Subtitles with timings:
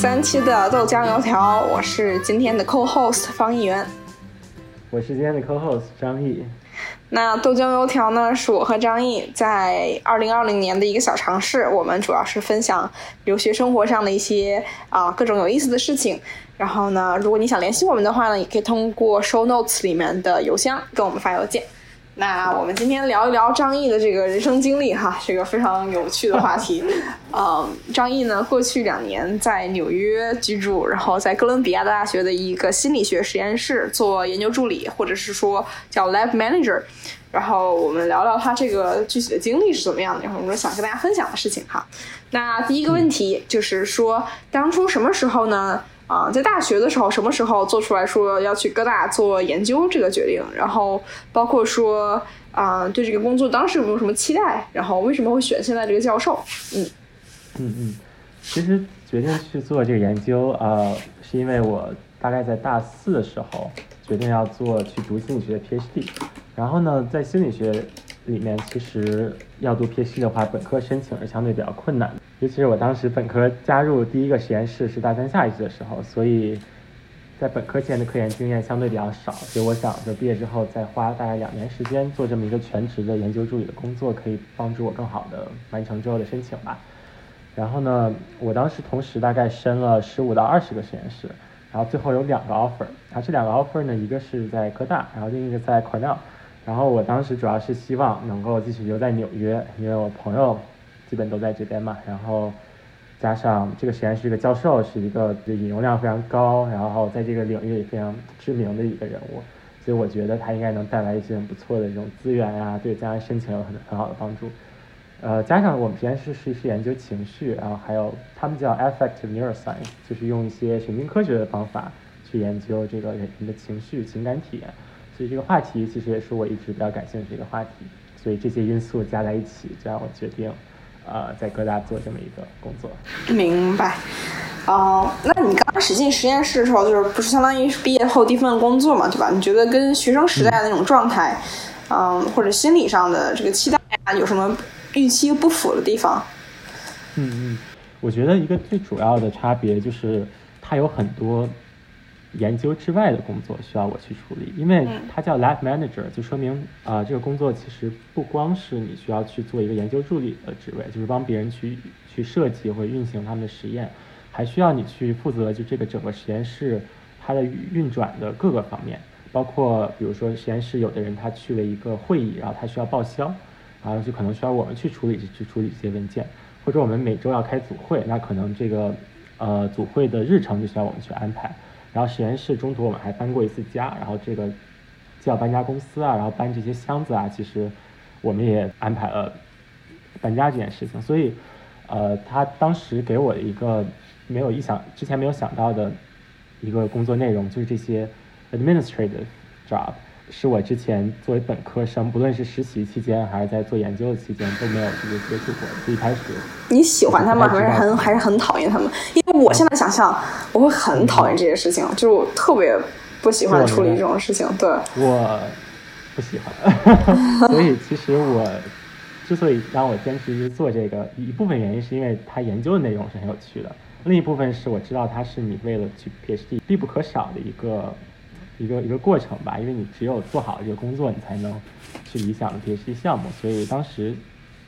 [0.00, 3.86] 三期的豆浆油条，我是今天的 co-host 方艺元，
[4.88, 6.42] 我是今天的 co-host 张毅。
[7.10, 11.68] 那豆浆油条呢，是我和张毅在二零二零年的一个小尝试。
[11.68, 12.90] 我们主要是分享
[13.26, 16.18] 留学生活上的一些啊各种有意思的事情。
[16.56, 21.62] 然后呢，如果你想联系我们的话呢，也可以通过 show notes 里面的邮箱跟我们发邮件。
[22.20, 26.84] 那我们今天聊一聊张译的这个人生经历哈，这个非常有趣的话题。
[27.32, 36.82] 嗯，张译呢，过去两年在纽约居住，然后在哥伦比亚大学的一个心理学实验室做研究助理，或者是说叫 lab manager。
[37.32, 41.86] 然后我们聊聊他这个具体的经历是怎么样的，然后我们想跟大家分享的事情哈。
[42.32, 45.82] 那第一个问题就是说，当初什么时候呢？
[46.10, 50.42] 啊，在大学的时候，什么时候做出来说要去哥大做研究这个决定？
[50.52, 51.00] 然后
[51.32, 54.66] 包括说啊，对这个工作当时有没有什么期待？
[54.72, 56.40] 然后为什么会选现在这个教授？
[56.74, 56.84] 嗯
[57.60, 57.94] 嗯嗯，
[58.42, 61.88] 其实决定去做这个研究啊，是因为我
[62.20, 63.70] 大概在大四的时候
[64.04, 66.08] 决定要做去读心理学的 PhD，
[66.56, 67.84] 然后呢，在心理学
[68.26, 72.16] 里面其实要读 PhD 的话，本科申请是相对比较困难的。
[72.40, 76.58] 尤其是我当时本科加入第一个实验室是大三下一季的时候，所以
[77.38, 86.78] 在本科前的科研经验相对比较少，所以我想着毕业之后再花大概两年时间做这么一个全职的研究助理的工作，可以帮助我更好的完成之后的申请吧。
[87.54, 91.28] 然后呢，我当时同时大概申了十五到二十个实验室，
[91.70, 96.16] 然后最后有两个 offer，然后这两个 offer 呢，一个是在科大，然后另一个在 Cornell。
[96.64, 100.58] 然后我当时主要是希望能够继续留在纽约，因为我朋友。
[101.10, 102.52] 基本都在这边嘛，然后
[103.20, 109.42] 加上这个实验室这个教授是一个引用量非常高，然后在这个领域也非常知名的一个人物，
[109.84, 114.48] 所以我觉得他应该能带来一些很不错的这种资源啊，对将来申请有很很好的帮助。
[115.20, 121.90] 呃，加上我们实验室是是研究情绪，然后还有他们叫 affective neuroscience，就是用一些神经科学的方法
[122.24, 124.70] 去研究这个人的情绪、情感体验，
[125.16, 127.70] 所以这个话题其实也是我一直比较感兴趣的一个话题。
[128.16, 130.52] 所以这些因素加在一起，就让我决定。
[131.10, 132.90] 呃，在各大做这么一个工作，
[133.34, 133.96] 明白。
[134.66, 139.30] 哦，那你刚开始进实验室的时候，就是不是相当于是毕业后第一份工作嘛，对吧？
[139.30, 141.36] 你觉得跟学生时代的那种状态，
[141.88, 144.56] 嗯，或者心理上的这个期待啊，有什么
[144.94, 146.22] 预期不符的地方？
[147.16, 147.58] 嗯嗯，
[148.00, 150.24] 我觉得一个最主要的差别就是
[150.62, 151.48] 它有很多。
[152.34, 156.52] 研究之外的工作需要我去处理，因为它叫 lab manager，就说明
[156.84, 161.76] 啊，这个工作其实不光是你需要去做一个研究助理的职位，就是帮别人去
[162.14, 163.90] 去设计或者运行他们的实验，
[164.30, 166.80] 还需要你去负责就这个整个实验室
[167.20, 169.00] 它的运转的各个方面，
[169.32, 173.34] 包括比如说实验室有的人他去了一个会议，然后他需要报销，
[173.84, 176.24] 然后就可能需要我们去处理去处理这些文件，
[176.64, 178.94] 或者我们每周要开组会，那可能这个
[179.38, 181.52] 呃组会的日程就需要我们去安排。
[181.92, 184.48] 然后实验室中途我们还搬过一次家，然后这个
[185.20, 187.70] 叫搬家公司啊，然后搬这些箱子啊，其实
[188.20, 189.32] 我们也安排了
[190.20, 191.02] 搬家这件事情。
[191.02, 191.32] 所以，
[191.88, 193.84] 呃，他当时给我的一个
[194.28, 195.90] 没有意想之前没有想到的
[196.60, 198.08] 一个工作内容，就是这些
[198.52, 199.26] administrative
[199.68, 199.92] job，
[200.30, 205.68] 是我之前作为本科生，不论是实习期间还是在做研究的期间都没有直接接触过。
[205.68, 205.92] 的。
[205.92, 206.20] 一开始
[206.68, 208.88] 你喜欢他们，还是很还是很讨厌他们？
[209.14, 210.16] 因为我现在想象，
[210.52, 212.78] 我会很讨厌这些事情，就是我特别
[213.20, 214.48] 不喜欢处理这种事情。
[214.56, 215.40] 对，我
[216.14, 218.48] 不喜欢， 所以其实我
[219.26, 223.74] 之所以让我坚持做这个，一部分原因是因为他研究的内容是很有趣的，
[224.04, 227.92] 另一部分是我知道他是你为了去 PhD 必不可少的一个。
[228.60, 231.58] 一个一个过程吧，因为你只有做好这个工作，你才能
[232.04, 233.30] 去理想的 PhD 项目。
[233.40, 234.14] 所以当时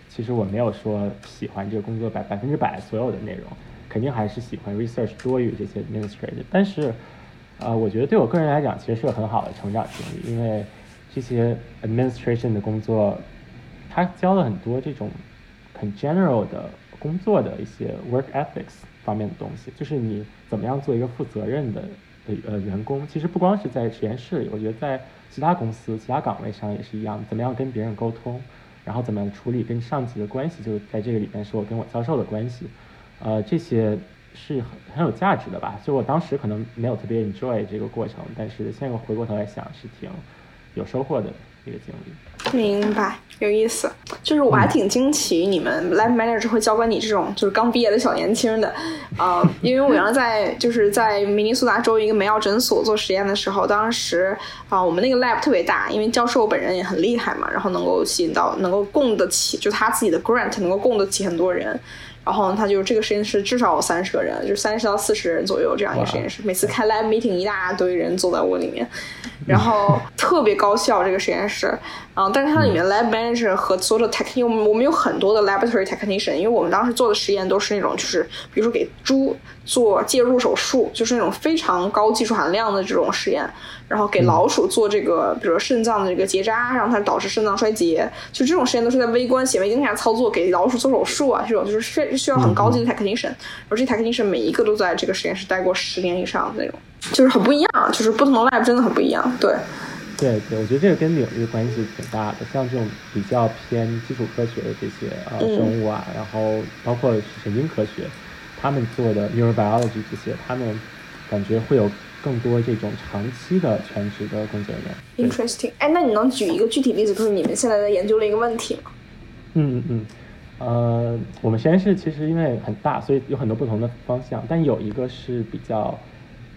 [0.08, 3.44] 其实我没有说喜欢这个工作百百分之百所有的内容，
[3.90, 6.42] 肯定还是喜欢 research 多于这些 administrative。
[6.50, 6.90] 但是，
[7.58, 10.64] 呃，我觉得对我个人来讲，其实是个很好的成长经历，因为
[11.14, 13.20] 这些 administration 的工作，
[13.90, 15.10] 它教了很多这种
[15.78, 21.84] 很 general 的工作的一些 work ethics 方面的东西，就是你怎么样做一个负责任的。
[22.24, 27.24] 的呃员工其实不光是在实验室里，我觉得在其他公司、其他岗位上也是一样。
[27.28, 28.42] 怎么样跟别人沟通，
[28.84, 32.70] 然后怎么样处理跟上级的关系，就在这个里面是我跟我教授的关系。
[33.18, 33.98] 呃，这些
[34.32, 35.78] 是很很有价值的吧？
[35.82, 40.10] 就我当时可能没有特别 enjoy 这个过程，但是现在回过头来想，是挺
[40.74, 41.32] 有收获的。
[41.64, 41.94] 一个经
[42.52, 43.90] 历，明白，有意思。
[44.22, 48.72] 就是我还挺惊奇，你们 lab manager 会教管你这种就是刚毕业的小年轻的，
[49.16, 54.36] 啊，因为我原来在就是在明尼苏达州一个梅奥诊所做实验的时候，当时
[54.68, 61.78] 啊，我们那个 lab 特别大，因为教授本人也很厉害嘛，然后能够吸引到能够供得起，就他自己的 grant 能够供得起很多人。
[62.24, 66.40] 然后，他就这个实验室至少有三十个人，就三十到四十人左右这样一个实验室。
[66.44, 68.86] 每次开 lab meeting，一大堆人坐在屋里面，
[69.46, 71.76] 然后特别高效这个实验室。
[72.14, 78.22] 啊，但是它里面 lab manager 和所有的 technician，我们有很多的 laboratory technician，因为我们当时做的实验都是那种就是，
[78.52, 83.48] 比如说给猪做介入手术，就是那种非常高技术含量的这种实验。
[83.88, 93.32] 然后给老鼠做这个，比如说肾脏的这个结扎，让它导致肾脏衰竭，就这种实验都是在微观显微镜下操作，给老鼠做手术啊，这种就是需需要很高级的 technician，
[93.68, 96.78] 而这 technician 每一个都在这个实验室待过十年以上的那种，
[97.12, 99.54] 就是很不一样，就是不同的 lab 真的很不一样，对。
[100.22, 108.04] 对对，我觉得这个跟领域关系挺大的，像这种比较偏基础科学的这些呃生物啊，然后包括神经科学，
[108.60, 110.80] 他们做的 neurobiology 这些，他们
[111.28, 111.90] 感觉会有。
[112.22, 115.28] 更多这种长期的全职的工作人员。
[115.28, 118.92] Interesting，哎，那你能举一个具体例子，就是你们现在在研究的一个问题吗？
[119.54, 120.06] 嗯嗯嗯，
[120.60, 125.98] 呃，我们实验室其实因为很大，所以有很多不同的方向，但有一个是比较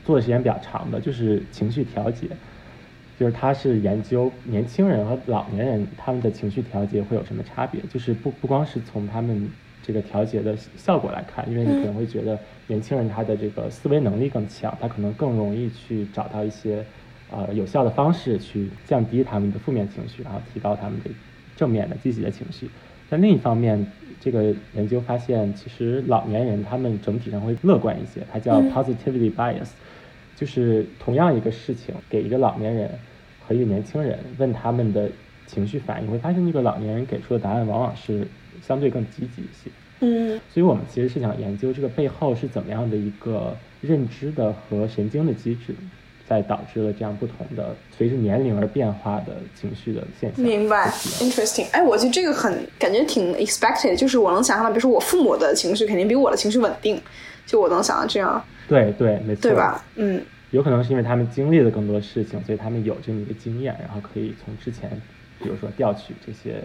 [0.06, 2.28] 做的时间比较长的，就是情绪调节，
[3.20, 9.50] 就是他是研究年轻人和老年人他们的情绪调节会有什么差别，就是不不光是从他们
[9.82, 12.38] 这个调节的效果来看，因为你可能会觉得。
[12.68, 16.84] 年轻人他的这个思维能力更强，他可能更容易去找到一些，
[17.30, 21.12] 呃，有效的方式去降低他们的负面情绪，然后提高他们的
[21.56, 22.68] 正面的积极的情绪。
[23.08, 23.86] 但另一方面，
[24.20, 29.70] 这个研究发现，其实老年人他们整体上会乐观一些，它叫 positivity bias，
[30.36, 32.90] 就是同样一个事情，给一个老年人
[33.48, 35.10] 和一个年轻人问他们的
[35.48, 38.28] 情绪反应，会发现那个老年人给出的答案往往是
[38.62, 39.70] 相对更积极一些。
[40.02, 45.74] 嗯，所以我们其实是想研究这个背后是怎么样的一个认知的和神经的机制，
[46.28, 50.44] 在导致了这样不同的随着年龄而变化的情绪的现象。
[50.44, 50.90] 明白
[51.22, 51.66] ，interesting。
[51.72, 57.02] 哎，我觉得这个很感觉挺 expected，就是我能想象到，比如说我父母的情绪肯定比我的情绪稳定，
[57.46, 58.44] 就我能想到这样。
[58.68, 59.84] 对对，没错，对吧？
[59.96, 60.22] 嗯，
[60.52, 64.90] 有可能是因为他们经历了更多事情，所以他们有这么一个经验，然后可以从之前，
[65.42, 66.62] 比如说调取这些。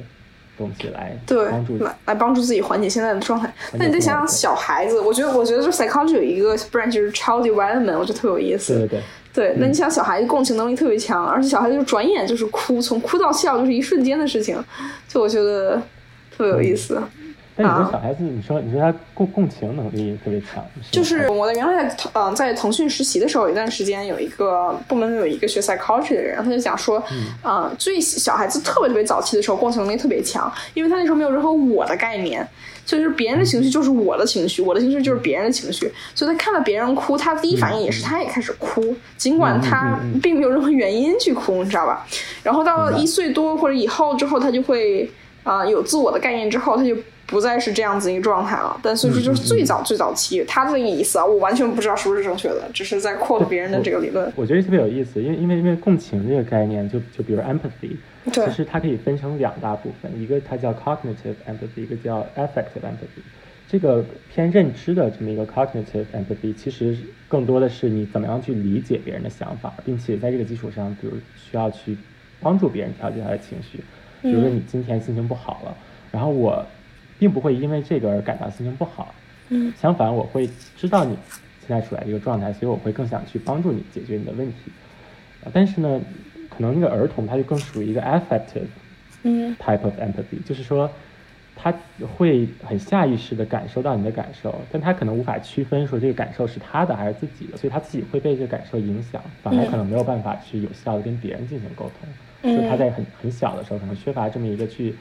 [0.59, 3.50] 东西来对帮助来来帮助自己缓解现在的状态。
[3.73, 8.75] 那你再想想小孩子，我觉得我觉得就 psychology 有一个 branch 就是 child development，我觉得特别有意思。
[8.75, 9.03] 对对对。
[9.32, 14.62] 对，那你想小孩子共情能力特别强，而且小孩子就转眼就是哭，从哭到笑就是一瞬间的事情，
[15.09, 15.81] 就我觉得
[16.31, 17.00] 特别有意思。
[17.61, 27.03] 那你说小孩子，你说你说他共共情能力特别强，就是我的原来在嗯在腾讯实习的时候，有一段时间有一个部门有一个学 psychology 的人，他就讲说，
[27.45, 32.47] 嗯，最小孩子特别特别早期的时候共情能力特别强，因为他那时候没有任何我的概念，
[32.87, 42.06] 所以就是别人的情绪就是我的情绪，我的情绪就是别人的情绪，所以他看到别人哭，他第一反应也是他也开始哭，尽管他并没有任何原因去哭，你知道吧？
[42.43, 45.11] 然后到了一岁多或者以后之后，他就会
[45.43, 46.97] 啊有自我的概念之后，他就。
[47.31, 54.31] 不再是这样子一个状态了，但所以说就是最早最早期，他这个意思啊，我完全不知道是不是正确的，只是在 quote 别人的这个理论。
[54.35, 57.97] 我觉得特别有意思，因为因为因为共情这个概念，就就比如 empathy，
[58.32, 63.23] 其实它可以分成两大部分，一个它叫 cognitive empathy，一个叫 affective empathy。
[63.69, 64.05] 这个
[64.35, 66.99] 偏认知的这么一个 cognitive empathy，其实
[67.29, 71.96] 更多的是你怎么样去理解别人的想法，并且在这个基础上，比如需要去
[72.41, 73.79] 帮助别人调节他的情绪。
[74.20, 75.77] 比如说你今天心情不好了，
[76.10, 76.67] 然后我。
[77.20, 79.15] 并不会因为这个而感到心情不好，
[79.50, 81.15] 嗯，相反，我会知道你
[81.69, 84.72] 现在处在这个状态，所以我会更想去帮助你解决你的问题。
[85.53, 86.00] 但是呢，
[86.48, 88.67] 可能那个儿童他就更属于一个 affective，
[89.22, 90.91] 嗯，type of empathy，就是说
[91.55, 91.74] 他
[92.17, 102.56] 会很下意识的感受到你的感受，但他可能无法区分说这个感受是他的还是自己的，所以他自己会被这个感受影响，反而可能没有办法去有效的跟别人进行沟通。
[102.56, 104.94] 就他在很很小的时候可能缺乏这么一个去。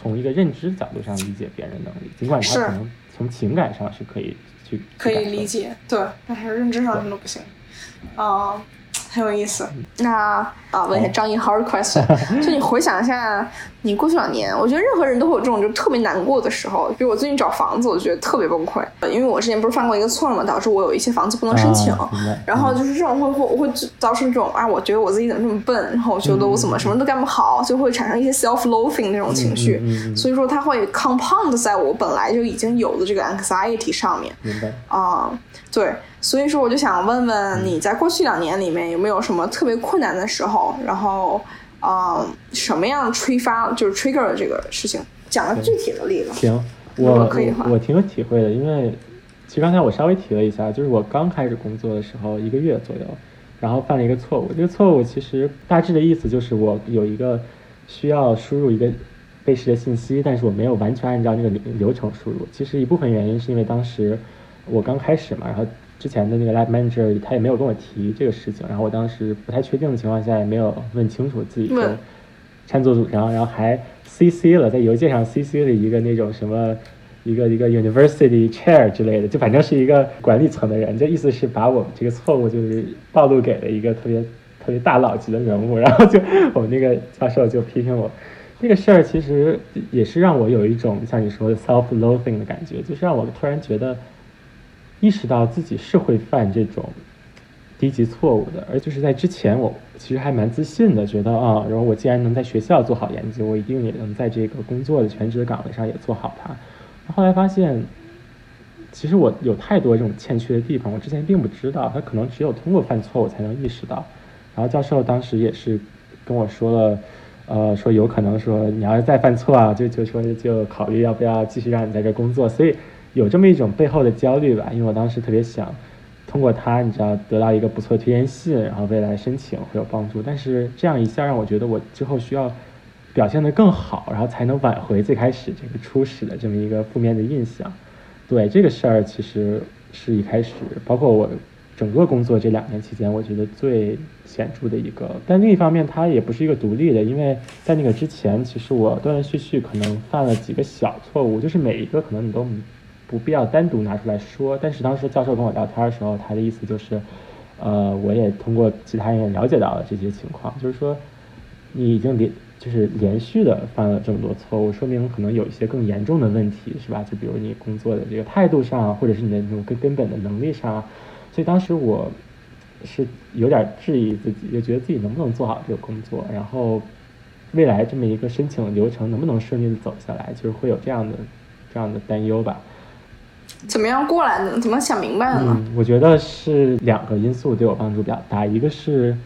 [0.00, 4.36] 从一个认知角度上理解别人的能力，尽管他可能从情感上是可以
[4.68, 7.42] 去可以理解，对，但是认知上他都不行，
[8.16, 8.60] 啊。
[9.14, 9.66] 很有意思。
[9.98, 10.38] 那
[10.70, 12.04] 啊，问一下张一 hard question，
[12.42, 13.48] 就你回想一下，
[13.82, 16.88] 你过去两年，我觉得任何人都会有这种就特别难过的时候。
[16.98, 21.94] 比如我最近找房子，我觉得特别崩溃，因为我之前不是犯过一个错嘛，导致我有一些房子不能申请。
[22.44, 29.80] 然后就是这种会会会造成这种啊，我觉得我自己怎么这么笨，然后我觉得我怎么什么都干不好，就会产生一些 self-loathing 那种情绪。
[30.16, 34.34] 所以说它会 compound 在我本来就已经有的这个 anxiety 上面。
[34.42, 34.72] 明白。
[34.88, 35.30] 啊，
[35.70, 35.94] 对。
[36.24, 41.38] 所以说，我就想问问你在过去两年里面有没有什么特别困难的时候，然后，
[41.80, 46.32] 啊，什么样吹发就是 trigger 这个事情，讲个具体的例子。
[46.32, 46.64] 行，
[46.96, 48.90] 我可以我挺有体会的，因为
[49.46, 53.02] 其实刚才我稍微提了一下，就是我刚开始工作的时候一个月左右，
[53.60, 54.50] 然后犯了一个错误。
[54.56, 57.38] 这个错误其实大致的意思就是我有一个
[57.86, 58.90] 需要输入一个
[59.44, 62.48] 背试的信息，但是我没有完全按照那个流流程输入。
[62.50, 64.18] 其实一部分原因是因为当时
[64.64, 65.66] 我刚开始嘛，然后
[65.98, 71.82] 之前的那个 lab manager 他也没有跟我提这个事情，然后我当时不太确定的情况下也没有问清楚自己就
[72.66, 76.76] 参作组长，然后还 CC 了在邮件上 CC 了一个那种什么
[77.24, 84.20] 一个一个 university chair 之类的，就反正是一个管理层的人，就意思是把我们这个错误就是暴露给了一个特别
[84.64, 86.20] 特别大佬级的人物，然后就
[86.54, 88.10] 我们那个教授就批评我。
[88.60, 89.58] 这个事儿其实
[89.90, 93.94] 也是让我有一种像你说的 self-loathing 的感觉，就是让我突然觉得
[95.04, 96.82] 意识到自己是会犯这种
[97.78, 106.56] 低级错误的，而就是在之前我其实还蛮自信的，觉得啊，然后我既然能在学校做好研究，我一定也能在这个工作的全职的岗位上也做好它。
[107.12, 107.84] 后来发现，
[108.92, 114.06] 其实我有太多这种欠缺的地方，我之前并不知道，他可能只有通过犯错误才能意识到。
[114.56, 115.78] 然后教授当时也是
[116.24, 116.98] 跟我说了。
[117.46, 122.74] 呃，说有可能说你要是再犯错啊，就就说就考虑要不要继续让你在这工作，所以
[123.14, 124.68] 有这么一种背后的焦虑吧。
[124.72, 125.74] 因为我当时特别想
[126.26, 130.20] 通过它，你知道得到一个不错推荐信，然后未来申请会有帮助。
[130.22, 132.52] 但是这样一下让我觉得我之后需要
[133.14, 137.72] 表现得更好，然后才能挽回最开始这个初始的这么一个负面的印象。
[138.28, 140.52] 对这个事儿，其实是一开始，
[140.84, 141.30] 包括我。
[141.76, 152.46] 整个工作这两年期间，我觉得最显著的一个，但另一方面，它也不是一个独立的，因为在那个之前，其实我断断续续可能犯了几个小错误，就是每一个可能你都
[153.14, 157.00] 不必要单独拿出来说，但是当时教授跟我聊天的时候，他的意思就是，
[157.60, 160.96] 呃，我也通过其他人了解到了这些情况，就是说
[161.70, 162.28] 你已经连
[162.58, 167.04] 就是连续的犯了这么多错误，说明可能有一些更严重的问题，是吧？
[167.04, 170.82] 就比如你工作的这个态度上，或者是你的那种根根本的能力上。
[171.30, 172.10] 所以当时我
[172.84, 176.82] 是有点质疑自己，就觉得自己能不能做好这个工作，然后
[177.52, 181.16] 未来这么一个申请流程能不能顺利的走下来，就是会有这样的
[181.72, 182.60] 这样的担忧吧。
[183.66, 184.58] 怎么样过来的？
[184.60, 185.56] 怎么想明白的呢？
[185.76, 189.16] 我觉得是两个因素对我帮助比较大，一个是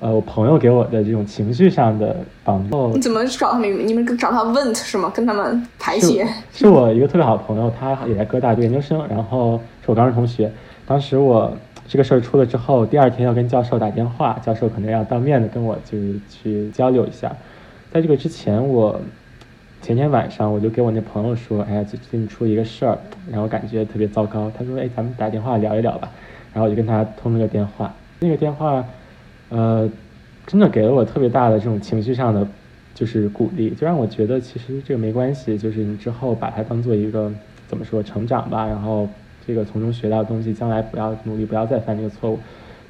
[0.00, 2.88] 呃我朋友给我的这种情绪上的帮助。
[2.88, 3.86] 你怎么找他们？
[3.86, 5.10] 你们找他问是吗？
[5.14, 6.26] 跟他们排解？
[6.52, 10.50] 是我一个特别好的朋友，他也在哥大读研究生，然后是我高中同学。
[10.86, 11.52] 当时我
[11.86, 17.34] 这个事儿出了之后，第二天要跟教授打电话，教授可能要当面的跟我就是去交流一下。
[17.92, 19.00] 在这个之前，我
[19.84, 22.96] 前天晚上我就给我那朋友说：“哎呀，最近出一个事儿，
[23.30, 26.10] 然后感觉特别糟糕。”他说：“哎，咱们打电话聊一聊吧。”
[26.54, 27.94] 然后我就跟他通了个电话。
[28.20, 28.82] 那个电话，
[29.50, 29.86] 呃，
[30.46, 32.48] 真的给了我特别大的这种情绪上的
[32.94, 37.30] 就是鼓励，就让我觉得其实这个没关系，就是你之后把它当做一个
[37.68, 39.06] 怎么说成长吧，然后。
[39.46, 42.38] 这个从中学到的东西，将来不要努力，不要再犯这个错误，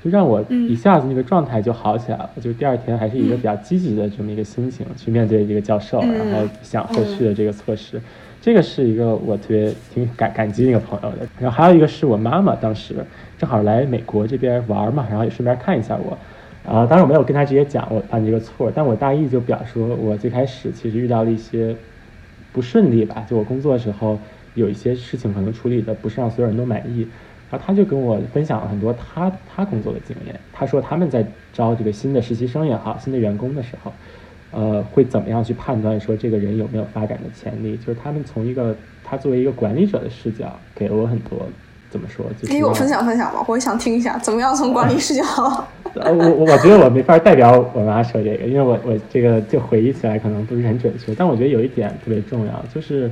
[0.05, 2.31] 就让我一下子那个状态就好起来了。
[2.39, 7.99] 就第二天还是一个比较积极的这么一个心情去面对这个教授，然后想后续的这个措施。
[8.43, 11.27] 这个是一个我特别挺感感激那个朋友的。
[11.41, 12.95] 然后还有一个是我妈妈，当时
[13.39, 16.19] 正好来美国这边玩嘛，然后也顺便看一下我。
[16.71, 21.75] 啊，当然我没有跟他直接讲我犯这个错，但我大意就表说我最开始其实遇到了一些
[22.53, 24.19] 不顺利吧，就我工作的时候。
[24.55, 27.05] 有一些事情可能处理的不是让所有人都满意，
[27.55, 30.35] 然后他就跟我分享了很多他他工作的经验。
[30.53, 33.93] 他说他们在招这个新的实习生也好，新的员工的时候，
[34.51, 37.77] 呃，会怎么样去判断说这个人有没有发展的潜力？
[37.77, 41.47] 就是他们从一个他作为一个管理者的视角，给了我很多
[41.91, 42.27] 怎么说？
[42.49, 45.23] 给我分享分享吧，我想听一下，怎么样从管理视角？
[45.95, 53.09] 呃，我我我觉得我没法代表我妈说这个，因为我我这个就回忆起来可能不是很准确，但我觉得有一点特别重要，就是。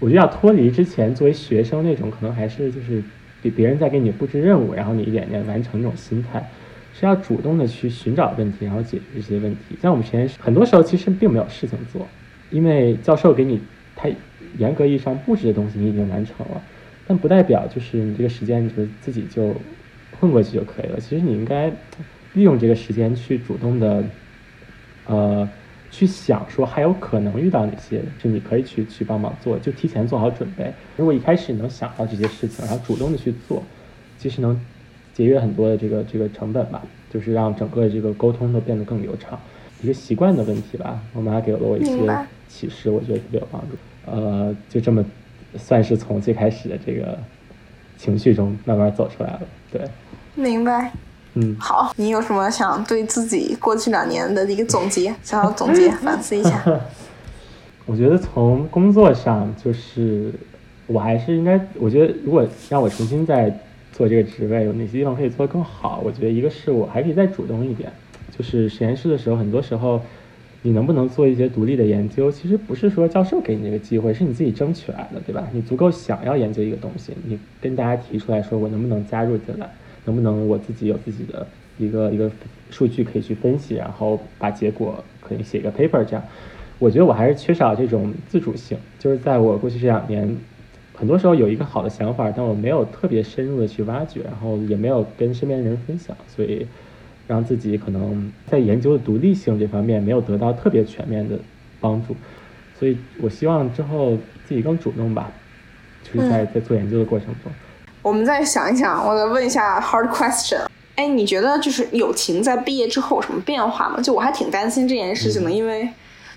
[0.00, 3.02] 我觉得要脱离之前作为学生那种可能还是就是
[3.42, 6.48] 比别人在给你布置任务，然后你一点点完成这种心态，
[6.92, 9.76] 是要主动的去寻找问题，然后解决这些问题。
[9.80, 12.06] 像我们前很多时候其实并没有事情做，
[12.50, 13.60] 因为教授给你
[13.94, 14.08] 他
[14.56, 16.62] 严格意义上布置的东西你已经完成了，
[17.06, 19.54] 但不代表就是你这个时间你就自己就
[20.18, 20.98] 混过去就可以了。
[20.98, 21.68] 其实你应该
[22.32, 24.04] 利用这个时间去主动的，
[25.06, 25.48] 呃。
[25.90, 30.72] 去想说还有可能遇到哪些是你可以去去帮忙做，就提前做好准备。
[30.96, 33.62] 如果一开始你能想到这些事情，然后主动的去做，
[34.18, 34.60] 其实能
[35.14, 39.38] 节约很多的这个这个成本吧，就是让整个这个沟通都变得更流畅。
[39.80, 43.76] 一个习惯的问题吧，我妈给了我一些启示，我觉得特别有帮助。
[44.06, 45.04] 呃，就这么
[45.56, 47.18] 算是从最开始的这个
[47.96, 49.40] 情绪中慢慢走出来了。
[49.72, 49.82] 对，
[50.34, 50.92] 明白。
[51.40, 55.14] 嗯，好，你有什么想对自己过去两年的一个总结？
[55.22, 56.64] 想要总结反思一下。
[57.86, 60.32] 我觉得从工作上，就是
[60.88, 63.56] 我还是应该，我觉得如果让我重新再
[63.92, 66.02] 做这个职位，有哪些地方可以做得更好？
[66.04, 67.88] 我觉得一个是我还可以再主动一点，
[68.36, 70.00] 就是实验室的时候，很多时候
[70.62, 75.46] 你能不能做一些独立的研究，其实不是说教授给你这个机会，是你自己争取来的，对吧？
[75.52, 79.70] 你足够想要研究一个东西，你跟大家提出来说，我能不能加入进来，
[80.08, 81.46] 能不能我自己有自己的
[81.76, 82.30] 一个一个
[82.70, 86.24] 数据可以去分析，然后把结果可以写一个 paper 这样。
[86.78, 90.34] 我觉得我还是缺少这种自主性，就是在我过去这两年，
[90.94, 96.66] 很多时候有一个好的想法，但我没有特别深入的去挖掘，然后也没有跟身边的人分享，所以。
[97.28, 101.38] 让自己可能在研究的独立性这方面没有得到特别全面的
[101.78, 102.16] 帮助，
[102.78, 105.30] 所以我希望之后自己更主动吧，
[106.02, 107.52] 就是在在做研究的过程中。
[108.08, 110.62] 我们再想一想，我再问一下 hard question。
[110.96, 114.00] 哎，你觉得就是友情在毕业之后有什么变化吗？
[114.00, 115.86] 就我还挺担心这件事情的，因为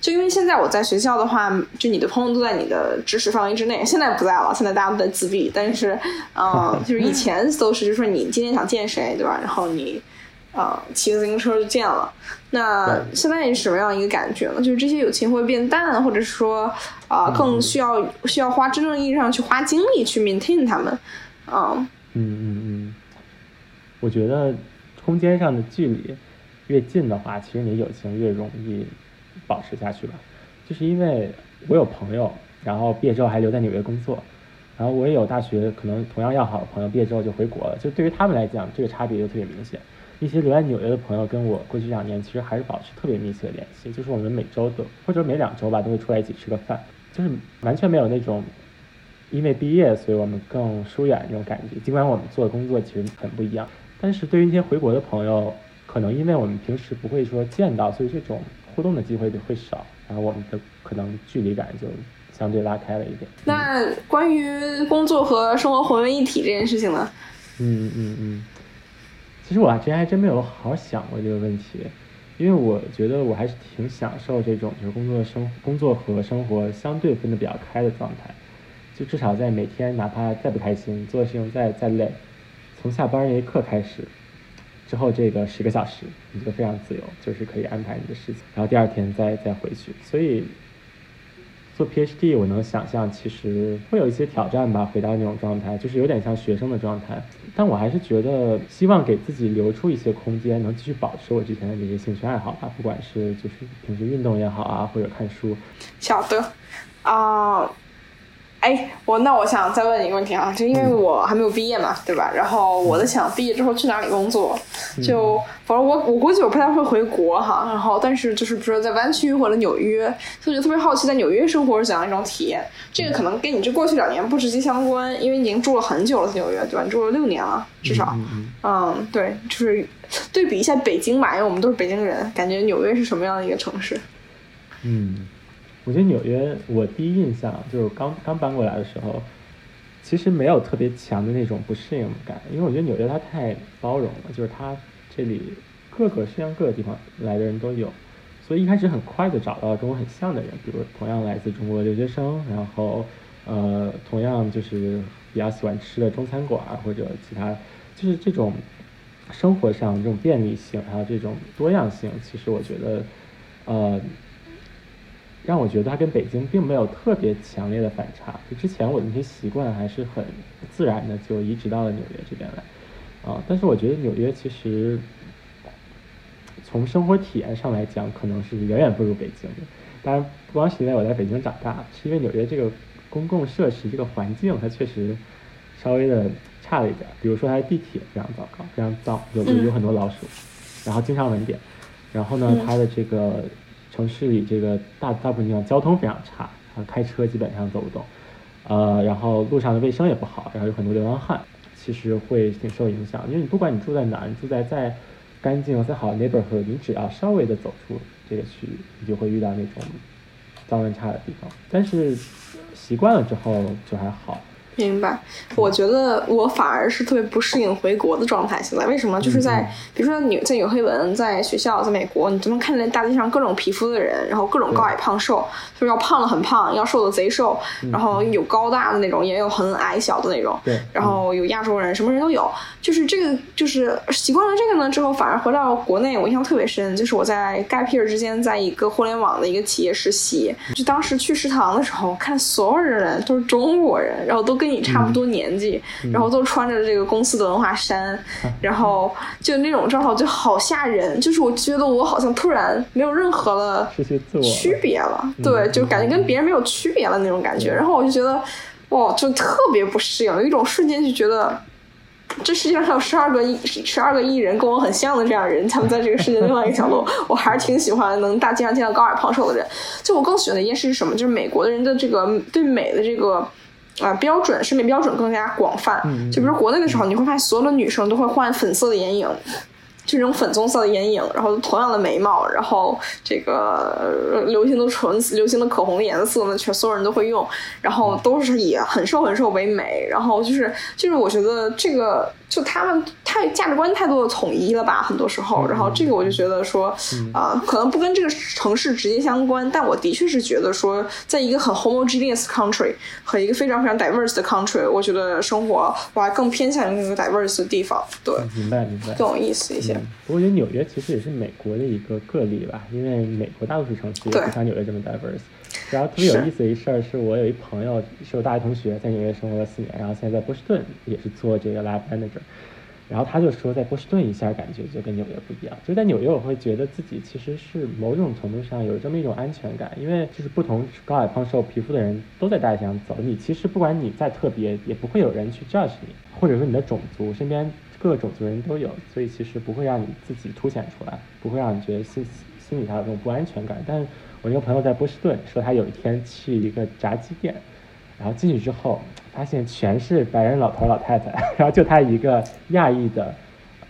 [0.01, 1.49] 就因为现在我在学校的话，
[1.79, 5.49] 就你的朋友都在你的知识范围之内，现在不在了，现在大家都在自闭。
[5.53, 5.97] 但是，
[6.35, 9.39] 嗯， 就是以前都是，就是你今天想见谁，对吧？
[9.41, 10.01] 然后你。
[10.53, 12.11] 呃，骑个自行车就见了。
[12.49, 14.57] 那现在是什么样一个感觉呢？
[14.57, 16.69] 就是这些友情会变淡，或者是说，
[17.07, 20.99] 啊，更需要需要花真正意义上去花精力去 maintain 他们。
[21.51, 22.95] 嗯嗯嗯，
[23.99, 24.55] 我觉得
[25.03, 26.17] 空间上的距离
[26.67, 28.87] 越近的话，其实你友情越容易
[29.47, 30.13] 保持下去吧。
[30.63, 31.33] 就是因为
[31.67, 34.23] 我有朋友，然后毕业之后还留在纽约工作，
[34.77, 37.77] 然后我也有大学可能同样要好的朋友，毕业之后就回国了。
[37.77, 39.81] 就对于他们来讲，这个差别就特别明显。
[40.19, 47.31] 一些留在纽约的朋友跟我过去两年其实还是保持特别密切的联系，就是我们每周都或者每两周吧都会出来一起吃个饭，就是
[47.61, 48.43] 完全没有那种
[49.31, 51.79] 因为毕业所以我们更疏远那种感觉。
[51.79, 53.67] 尽管我们做的工作其实很不一样，
[53.99, 55.53] 但是对于一些回国的朋友，
[55.87, 58.41] 可能因为我们平时不会说见到，所以这种
[58.75, 61.87] 互动的机会就会少，然后我们的可能距离感就
[62.37, 63.29] 相对拉开了一点。
[63.45, 67.09] 那关于工作和生活混为一体这件事情呢？
[67.59, 68.45] 嗯嗯嗯。
[69.47, 71.79] 其实我之前还真没有好好想过这个问题，
[72.37, 78.33] 因为我觉得我还是挺享受这种就是工作生工作和生活相对分得比较开的状态，
[79.01, 82.11] 就至少在每天哪怕再不开心，做事情再再累，
[82.79, 84.07] 从下班那一刻开始，
[84.87, 90.43] 之后这个十个小时你就非常自由，就是可以安排你的事情，然后第二天再再回去，所以。
[91.77, 97.19] 做 PhD，我能想象其实会有一些挑战吧，回到那种状态，就是有点像学生的状态。
[97.55, 105.57] 但我还是觉得，希望给自己留出一些空间，能继续保持我之前的这些兴趣爱好吧，不管是就是平时运动也好啊，或者看书。
[105.99, 106.45] 晓得，
[107.01, 107.71] 啊。
[108.61, 112.31] 哎，我那我想再问你一个问题啊，就因为我还没有毕业嘛，对吧？
[112.31, 114.57] 然后我在想毕业之后去哪里工作，
[115.03, 117.65] 就反正我我估计我不太会回国哈。
[117.69, 122.63] 然后但是就是比如说在湾区或者纽约，所以就特别好奇在纽约生活是怎样一种体验。
[122.93, 126.83] 这个可能跟你这过去两年不直接相关，因为你已经住了很久了，在纽约对吧？
[126.83, 128.15] 你住了六年了，至少。
[128.61, 129.83] 嗯，对，就是
[130.31, 133.99] 对比一下北京吧，因为我们都是北京人，感觉纽约是什么样的一个城市？
[134.83, 135.27] 嗯。
[135.83, 139.21] 我觉得纽约，我第一印象就是刚刚搬过来的时候，
[140.03, 144.77] 其实没有特别强的那种不适应感，因为我觉得纽约它太包容了，就是它
[145.09, 145.41] 这里
[145.89, 147.91] 各个世界各个地方来的人都有，
[148.39, 153.03] 所以一开始很快就找到了跟我很像的人，比如同样来自中国的留学生，然后
[153.45, 155.01] 呃同样就是
[155.33, 157.57] 比较喜欢吃的中餐馆或者其他，
[157.95, 158.53] 就是这种
[159.31, 163.03] 生活上这种便利性还有这种多样性，其实我觉得
[163.65, 163.99] 呃。
[165.43, 168.39] 让我觉得它跟北京并没有特别强烈的反差。
[168.49, 170.23] 就之前我的那些习惯还是很
[170.71, 172.63] 自然的，就移植到了纽约这边来。
[173.29, 174.99] 啊，但是我觉得纽约其实
[176.63, 179.57] 从生活体验上来讲，可能是远远不如北京的。
[180.03, 182.69] 当然，不光是因为我在北京长大，是因为纽约这个
[183.09, 185.17] 公共设施这个环境，它确实
[185.83, 186.29] 稍微的
[186.63, 187.09] 差了一点。
[187.21, 190.27] 比如说，它的地铁非常糟糕，非常脏，有有很多老鼠，
[190.85, 191.59] 然后经常闻点。
[192.13, 193.43] 然后呢，它的这个。
[193.93, 196.43] 城市里这个大大部分地方交通非常差，
[196.75, 198.03] 啊，开车基本上走不动，
[198.67, 201.41] 呃，然后路上的卫生也不好，然后有很多流浪汉，
[201.75, 203.23] 其实会挺受影响。
[203.27, 204.95] 因为你不管你住在哪，你住在再
[205.41, 207.99] 干净、再好的 neighborhood，你只要稍微的走出
[208.29, 209.83] 这个区域，你就会遇到那种
[210.67, 211.51] 脏乱差的地方。
[211.69, 212.17] 但是
[212.73, 214.39] 习惯了之后就还好。
[214.75, 215.19] 明白，
[215.55, 218.61] 我觉得我反而是特别不适应回国的状态。
[218.63, 219.19] 现在为什么？
[219.21, 227.59] 就是在比如说纽在纽黑文，在学校，在美国，你都能看见大街上各种皮肤的人，然后各种高矮胖瘦，就是要胖的很胖，要瘦的贼瘦，
[227.91, 232.49] 然后有高大的那种，也有很矮小的那种，对，然后有亚洲人，什么人都有。
[232.81, 236.95] 就是这个，就是习惯了这个呢之后，反而回到国内，我印象特别深。
[236.95, 244.60] 就是我在 gap year 之间，在一个互联网的一个企业实习，就当时去食堂的时候，看所有的人都是中国人，然后都。
[244.61, 245.81] 跟你差不多年纪，
[246.13, 248.23] 然后都穿着这个公司的文化衫，
[248.61, 251.19] 然后就那种状况就好吓人。
[251.19, 253.91] 就是我觉得我好像突然没有任何的
[254.39, 257.73] 区别了，对，就感觉跟别人没有区别了那种感觉。
[257.73, 258.39] 然后我就觉得，
[258.89, 261.59] 哇，就特别不适应，有一种瞬间就觉得。
[262.45, 269.67] 这世界上还有十二个亿、十二个艺人跟我很像的这样人，他们在这个世界另外一个角落， 我还是挺喜欢能大街上见到高矮胖瘦的人。
[270.01, 271.11] 就我更喜欢的一件事是什么？
[271.11, 273.45] 就是美国的人的这个对美的这个
[274.01, 276.01] 啊标准，审美标准更加广泛。
[276.31, 279.27] 就比如国内的时候，你会发现所有的女生都会换粉色的眼影。
[280.03, 287.47] 就这种粉棕色的眼影，然后同样的眉毛，然后这个流行的唇、流行的口红的颜色呢，全所有人都会用，
[287.81, 292.31] 然后都是以很瘦很瘦为美，然后就是就是我觉得这个。
[292.51, 296.93] 就他们太价值观太多的统一了吧，很多时候，然后这个我就觉得说，
[297.31, 309.97] 啊，可能不跟这个城市直接相关，但我的确是觉得说，在一个很 homogeneous country 和一个非常非常 diverse 的 country，我觉得生活我还更偏向于那个 diverse 的地方，对，明白明白，更有意思一些。
[310.27, 315.39] 我觉得纽约其实也是美国的一个个例吧，因为美国大多数城市也不像纽约这么 diverse。
[315.89, 322.41] 然后特别有意思的一事儿是，我有一朋友是我大学同学，在纽约生活了四年，然后现在在波士顿也是做这个 lab manager。
[323.09, 325.77] 然后他就说，在波士顿一下感觉就跟纽约不一样。
[325.85, 342.25] 就在纽约，我会觉得自己其实是某种程度上有这么一种安全感，因为就是不同高矮胖瘦皮肤的人都在大街上走，你其实不管你再特别，也不会有人去 judge 你，或者说你的种族身边各个种族人都有，所以其实不会让你自己凸显出来，不会让你觉得心
[342.65, 343.83] 心理上有这种不安全感。
[343.85, 344.07] 但
[344.41, 347.53] 我一个朋友在波士顿说，他有一天去一个炸鸡店，
[348.17, 348.99] 然后进去之后，
[349.31, 353.33] 发现全是白人老头老太太， 然后就他一个亚裔的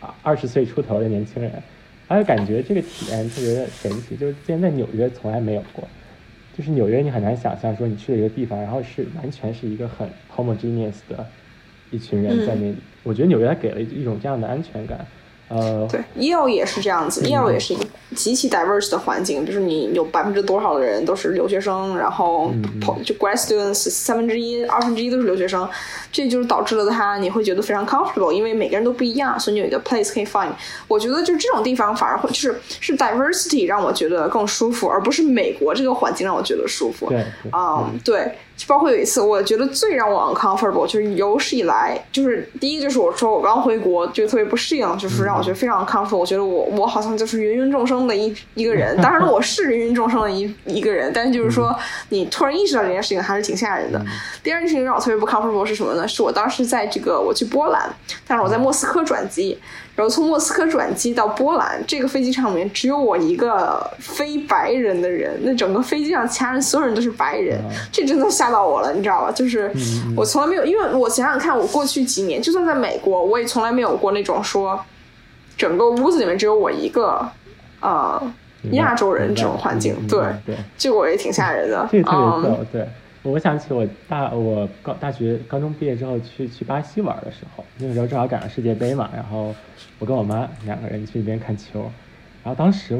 [0.01, 1.51] 啊二十岁出头的年轻人，
[2.07, 5.87] 他就感觉这个体验特别的神奇，就是之前在纽约从来没有过，
[6.57, 11.25] 就是纽约你很难想象说你去了一个地方，然后是完全是一个很 homogeneous 的
[11.91, 14.99] 一群人在那里，我觉得纽约它给了一种这样的安全感。
[15.53, 17.85] 呃，对，Yale 也是这样子，Yale 也是一个
[18.15, 22.51] 极其 diverse 的环境，就是你有百分之多少的人都是留学生，然后
[23.05, 25.67] 就 grad students 三分之一、二分之一都是留学生，
[26.11, 30.49] 这就是导致了他你会觉得非常 comfortable，因为每个人都不一样，所以你有一个 place 可以 find。
[30.87, 37.09] 我觉得就这种地方反而会就是是 diversity 让我觉得更舒服，而不是美国这个环境让我觉得舒服。
[37.09, 38.31] 对，啊，对。
[38.67, 46.17] 包括有一次，我觉得最让我 uncomfortable 就是有史以来，就是第一就是我说我刚回国就特别不适应，就是让我觉得非常 uncomfortable。
[46.17, 51.75] 我觉得我我好像就是芸芸众生的一一个人，当然了，我是芸芸众生的一一个人，但是就是说
[52.09, 54.03] 你突然意识到这件事情还是挺吓人的。
[54.43, 56.07] 第二件事情让我特别不 comfortable 是什么呢？
[56.07, 57.89] 是我当时在这个我去波兰，
[58.27, 59.57] 但是我在莫斯科转机。
[59.93, 69.31] 然后从莫斯科转机到波兰，这个飞机场里面只有我一个非白人的人，那整个飞机上其他人所有人都是白人，这真的吓到我了，你知道吧？
[69.31, 69.69] 就是
[70.15, 74.79] 我从来没有，因为我想想看，我过去几年就算在美国，我也从来没有过那种说
[75.57, 77.29] 整个屋子里面只有我一个
[77.81, 78.33] 呃
[78.71, 80.23] 亚洲人这种环境，对，
[80.77, 82.87] 这个我也挺吓人的，这个特别逗，对。
[83.23, 89.53] 我想起我大我高大学高中毕业之后去去巴西玩的时候，那个时候正好赶上世界杯嘛，然后
[89.99, 91.81] 我跟我妈两个人去那边看球，
[92.43, 92.97] 然后当时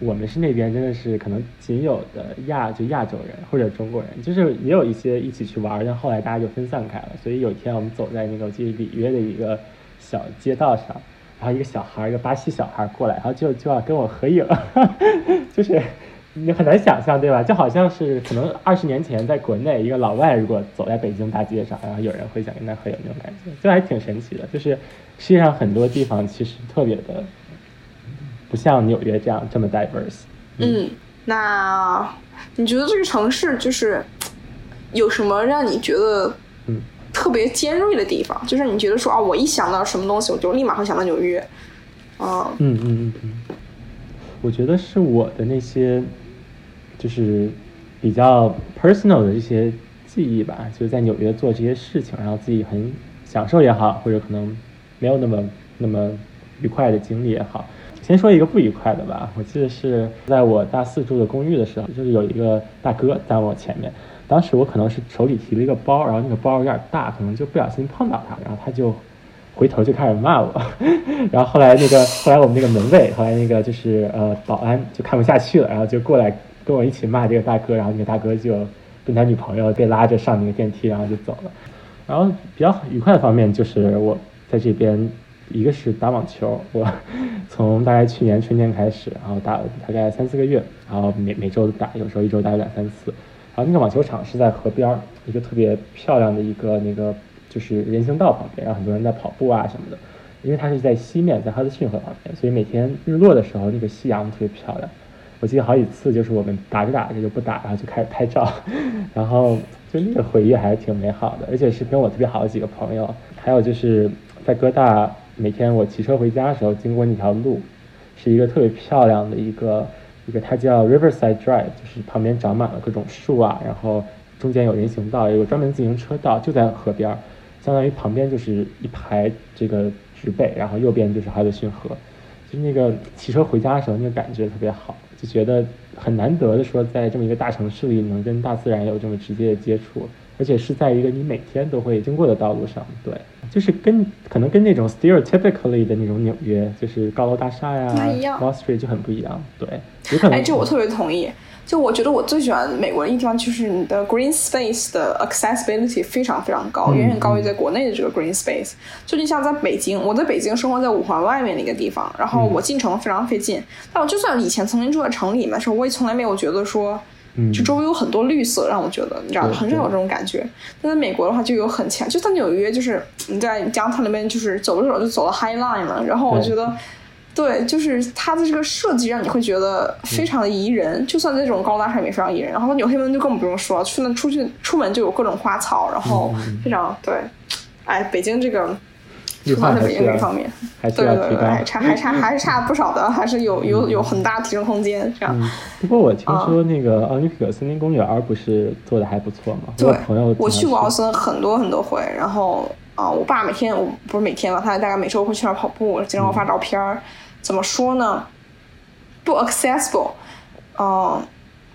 [0.00, 7.10] 我们是那边真的是可能仅有的亚就亚洲人或者中国人，就是也有一些一起去玩，但后来大家就分散开了。
[7.22, 9.56] 所以有一天我们走在那个我记得里约的一个
[10.00, 10.86] 小街道上，
[11.38, 14.44] 然后一个小孩一个巴西小孩过来，然后就就要跟我合影，
[15.54, 15.80] 就是。
[16.34, 17.42] 你很难想象，对吧？
[17.42, 24.46] 就好像是可能二十年前在国内，一个老外如果走在北京大街上，然后有人会想跟他合影那种感觉，就还挺神奇的。
[24.52, 24.78] 就是
[25.18, 27.24] 世界上很多地方其实特别的
[28.48, 30.20] 不像纽约这样这么 diverse。
[30.58, 30.90] 嗯，
[31.24, 32.08] 那
[32.54, 34.00] 你觉得这个城市就是
[34.92, 36.32] 有什么让你觉得
[36.66, 36.80] 嗯
[37.12, 38.40] 特别尖锐的地方？
[38.46, 41.40] 就是你觉得说啊，我一想到什么东西，我就立马会想到纽约。
[42.18, 43.56] 啊，嗯嗯嗯嗯，
[44.42, 46.00] 我觉得是我的那些。
[47.00, 47.48] 就是
[48.02, 49.72] 比较 personal 的一些
[50.06, 52.92] 记忆吧，就是在纽约做这些事情，然后自己很
[53.24, 54.54] 享受也好，或者可能
[54.98, 55.42] 没有那么
[55.78, 56.10] 那么
[56.60, 57.64] 愉快的经历也好。
[58.02, 63.90] 先说一个不愉快的吧，我记得是在我大四住的公寓的时候，就是有一个大哥在我前面，
[64.28, 68.94] 当时我可能是手里提了一个包，然后那个包有点大，可能就不小心碰到他，然后他就
[69.54, 70.52] 回头就开始骂我，
[71.32, 76.36] 然后后来那个后来我们那个门卫，后来那个就是呃保安就看不下去了，然后就过来。
[76.70, 78.54] 跟我一起骂这个大哥，然后那个大哥就
[79.04, 81.50] 跟他女朋友被拉着上那个电梯，然后就走了。
[82.06, 84.16] 然后比较愉快的方面就是我
[84.48, 85.10] 在这边，
[85.48, 86.86] 一个是打网球，我
[87.48, 93.12] 从大概去年春天开始，然后打了大概三四个月，然后每每周都打，有时候一周打两三次。
[93.56, 97.12] 然后那个网球场是在河边，一个特别漂亮的一个那个
[97.48, 99.98] 就是人行道旁边，然后很多人在跑步啊什么的。
[100.44, 104.88] 因为它是在西面，在哈德逊河旁边，所以每天日落的时候，那个夕阳特别漂亮。
[105.40, 108.52] 我记得好几次，就是我们打着打着就不打，然后就开始拍照，
[109.12, 109.58] 然后
[109.92, 111.48] 就那个回忆还是挺美好的。
[111.50, 114.10] 而且是跟我特别好的几个朋友，还有就是
[114.46, 117.60] 在哥大，每天我骑车回家的时候经过那条路，
[118.16, 119.86] 是一个特别漂亮的一个
[120.26, 124.04] 一个，它叫 Riverside Drive，就是旁边长满了各种树啊，然后
[124.38, 127.18] 中间有人行道，有专门自行车道，就在河边儿，
[127.62, 129.90] 相当于旁边就是一排这个。
[130.22, 131.96] 植被，然后右边就是哈德逊河，
[132.52, 135.64] 就那个骑车回家的时候，那个感觉特别好，就觉得
[135.96, 142.86] 很难得的说，在这么一个大城市里，能跟大自然有这么直接的接触，而且是在一个你每天都会经过的道路上。
[143.04, 143.12] 对，
[143.50, 147.94] 就是跟可能跟那种 stereotypically 的那种纽约，就是高楼大厦呀
[148.40, 149.42] ，Wall Street 就很不一样。
[149.58, 149.68] 对，
[150.12, 150.38] 有可能。
[150.38, 151.28] 哎，这我特别同意。
[151.70, 158.72] 就我觉得我最喜欢美国的一地方就是你的 green space 的 accessibility 非常非常高，远远高于在国内的这个 green space。
[159.06, 163.62] 就你像在北京，我在北京生活在五环外面的一个地方，然后我进城非常费劲。
[163.92, 167.00] 但我就算以前曾经住在城里面的时候，我也从来没有觉得说，
[167.54, 170.44] 就周围有很多绿色，让我觉得你知道很少有这种感觉。
[170.82, 176.76] 但在美国的话就有很强，就在纽约，就是你在江滩那边，就是走着走着就走到 High Line 了，然后我觉得。
[177.42, 182.52] 对，就是它的这个设计让你会觉得非常的宜人，就算在这种高大上也非常宜人。
[182.52, 187.14] 然后纽黑门就更不用说，去那出去出门就有各种花草，然后非常对。
[187.86, 188.76] 哎，北京这个，
[189.44, 195.12] 绿化在北京这方面，对对对，还差还差还是差不少的，还是有有有很大提升空间。
[195.18, 195.50] 这样。
[195.80, 199.72] 不过我听说那个奥林匹克森林公园不是做的还不错吗？
[199.78, 207.02] 对，朋友我去过奥森很多很多回，然后啊，我爸每天我不是每天吧，他大概每周会去那儿跑步，经常会发照片儿。
[207.42, 208.26] 怎么说呢？
[209.22, 210.12] 不 accessible，
[210.78, 211.22] 嗯，